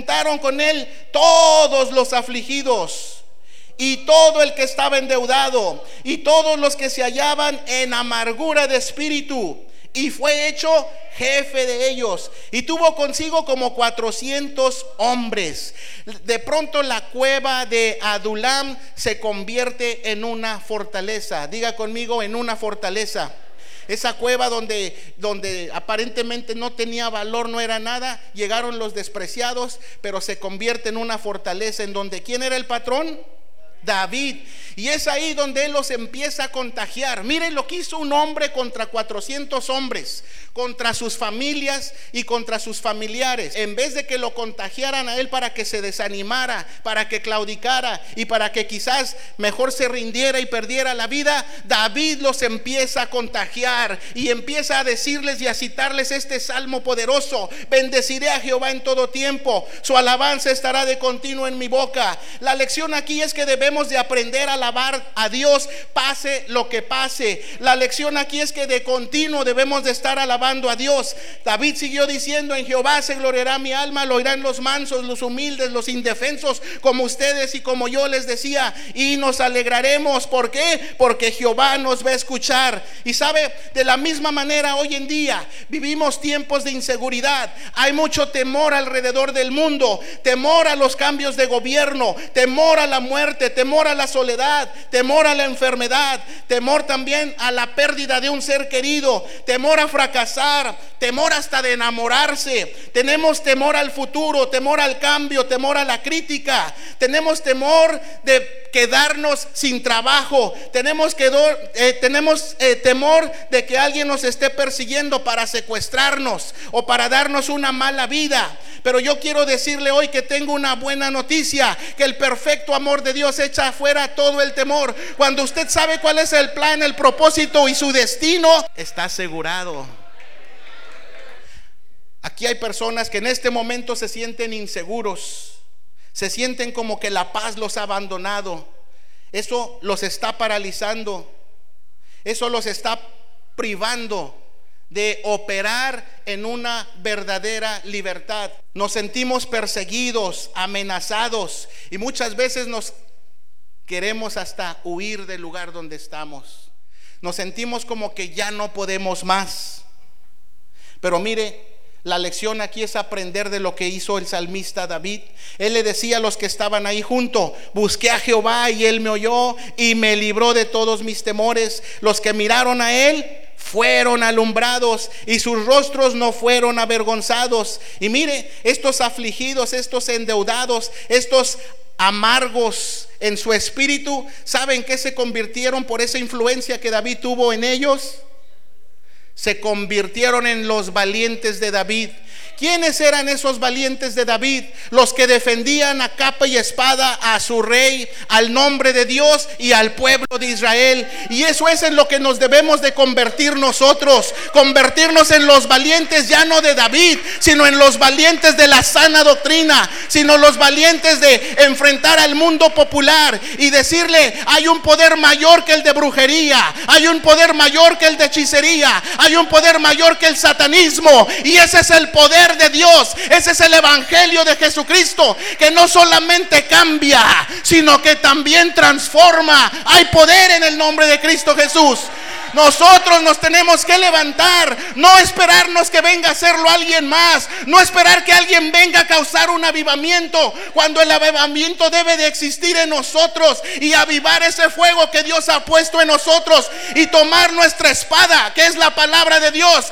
[0.00, 3.24] estaron con él todos los afligidos
[3.76, 8.76] y todo el que estaba endeudado y todos los que se hallaban en amargura de
[8.76, 15.74] espíritu y fue hecho jefe de ellos y tuvo consigo como 400 hombres.
[16.24, 21.46] De pronto la cueva de Adulam se convierte en una fortaleza.
[21.46, 23.32] Diga conmigo, en una fortaleza.
[23.88, 30.20] Esa cueva donde, donde aparentemente no tenía valor, no era nada, llegaron los despreciados, pero
[30.20, 33.20] se convierte en una fortaleza en donde ¿quién era el patrón?
[33.84, 34.36] David.
[34.76, 37.22] Y es ahí donde él los empieza a contagiar.
[37.22, 40.24] Miren lo que hizo un hombre contra 400 hombres,
[40.54, 43.56] contra sus familias y contra sus familiares.
[43.56, 48.00] En vez de que lo contagiaran a él para que se desanimara, para que claudicara
[48.14, 53.10] y para que quizás mejor se rindiera y perdiera la vida, David los empieza a
[53.10, 57.50] contagiar y empieza a decirles y a citarles este salmo poderoso.
[57.68, 59.66] Bendeciré a Jehová en todo tiempo.
[59.82, 62.16] Su alabanza estará de continuo en mi boca.
[62.38, 66.82] La lección aquí es que debemos de aprender a alabar a Dios, pase lo que
[66.82, 67.44] pase.
[67.58, 71.16] La lección aquí es que de continuo debemos de estar alabando a Dios.
[71.42, 75.72] David siguió diciendo, en Jehová se gloriará mi alma, lo oirán los mansos, los humildes,
[75.72, 80.26] los indefensos, como ustedes y como yo les decía, y nos alegraremos.
[80.26, 80.94] ¿Por qué?
[80.98, 82.84] Porque Jehová nos va a escuchar.
[83.04, 87.50] Y sabe, de la misma manera hoy en día vivimos tiempos de inseguridad.
[87.74, 93.00] Hay mucho temor alrededor del mundo, temor a los cambios de gobierno, temor a la
[93.00, 98.28] muerte, temor a la soledad, temor a la enfermedad, temor también a la pérdida de
[98.28, 100.33] un ser querido, temor a fracasar,
[100.98, 102.90] temor hasta de enamorarse.
[102.92, 106.74] Tenemos temor al futuro, temor al cambio, temor a la crítica.
[106.98, 110.52] Tenemos temor de quedarnos sin trabajo.
[110.72, 112.00] Tenemos, que eh,
[112.58, 118.06] eh, temor de que alguien nos esté persiguiendo para secuestrarnos o para darnos una mala
[118.06, 118.58] vida.
[118.82, 123.14] Pero yo quiero decirle hoy que tengo una buena noticia, que el perfecto amor de
[123.14, 124.94] Dios echa afuera todo el temor.
[125.16, 130.03] Cuando usted sabe cuál es el plan, el propósito y su destino, está asegurado.
[132.34, 135.60] Aquí hay personas que en este momento se sienten inseguros,
[136.12, 138.66] se sienten como que la paz los ha abandonado.
[139.30, 141.32] Eso los está paralizando,
[142.24, 143.00] eso los está
[143.54, 144.36] privando
[144.90, 148.50] de operar en una verdadera libertad.
[148.74, 152.94] Nos sentimos perseguidos, amenazados y muchas veces nos
[153.86, 156.72] queremos hasta huir del lugar donde estamos.
[157.20, 159.84] Nos sentimos como que ya no podemos más.
[161.00, 161.73] Pero mire,
[162.04, 165.22] la lección aquí es aprender de lo que hizo el salmista David.
[165.56, 169.08] Él le decía a los que estaban ahí junto, busqué a Jehová y él me
[169.08, 171.82] oyó y me libró de todos mis temores.
[172.02, 173.24] Los que miraron a él
[173.56, 177.80] fueron alumbrados y sus rostros no fueron avergonzados.
[178.00, 181.56] Y mire, estos afligidos, estos endeudados, estos
[181.96, 187.64] amargos en su espíritu, ¿saben que se convirtieron por esa influencia que David tuvo en
[187.64, 188.16] ellos?
[189.34, 192.10] Se convirtieron en los valientes de David.
[192.58, 194.64] ¿Quiénes eran esos valientes de David?
[194.90, 199.72] Los que defendían a capa y espada a su rey, al nombre de Dios y
[199.72, 201.06] al pueblo de Israel.
[201.30, 204.32] Y eso es en lo que nos debemos de convertir nosotros.
[204.52, 209.24] Convertirnos en los valientes ya no de David, sino en los valientes de la sana
[209.24, 215.64] doctrina, sino los valientes de enfrentar al mundo popular y decirle, hay un poder mayor
[215.64, 219.78] que el de brujería, hay un poder mayor que el de hechicería, hay un poder
[219.78, 221.26] mayor que el satanismo.
[221.44, 223.14] Y ese es el poder de Dios.
[223.30, 227.22] Ese es el Evangelio de Jesucristo que no solamente cambia,
[227.62, 229.70] sino que también transforma.
[229.84, 232.00] Hay poder en el nombre de Cristo Jesús.
[232.54, 238.24] Nosotros nos tenemos que levantar, no esperarnos que venga a hacerlo alguien más, no esperar
[238.24, 243.60] que alguien venga a causar un avivamiento, cuando el avivamiento debe de existir en nosotros
[243.80, 248.64] y avivar ese fuego que Dios ha puesto en nosotros y tomar nuestra espada, que
[248.66, 249.86] es la palabra de Dios.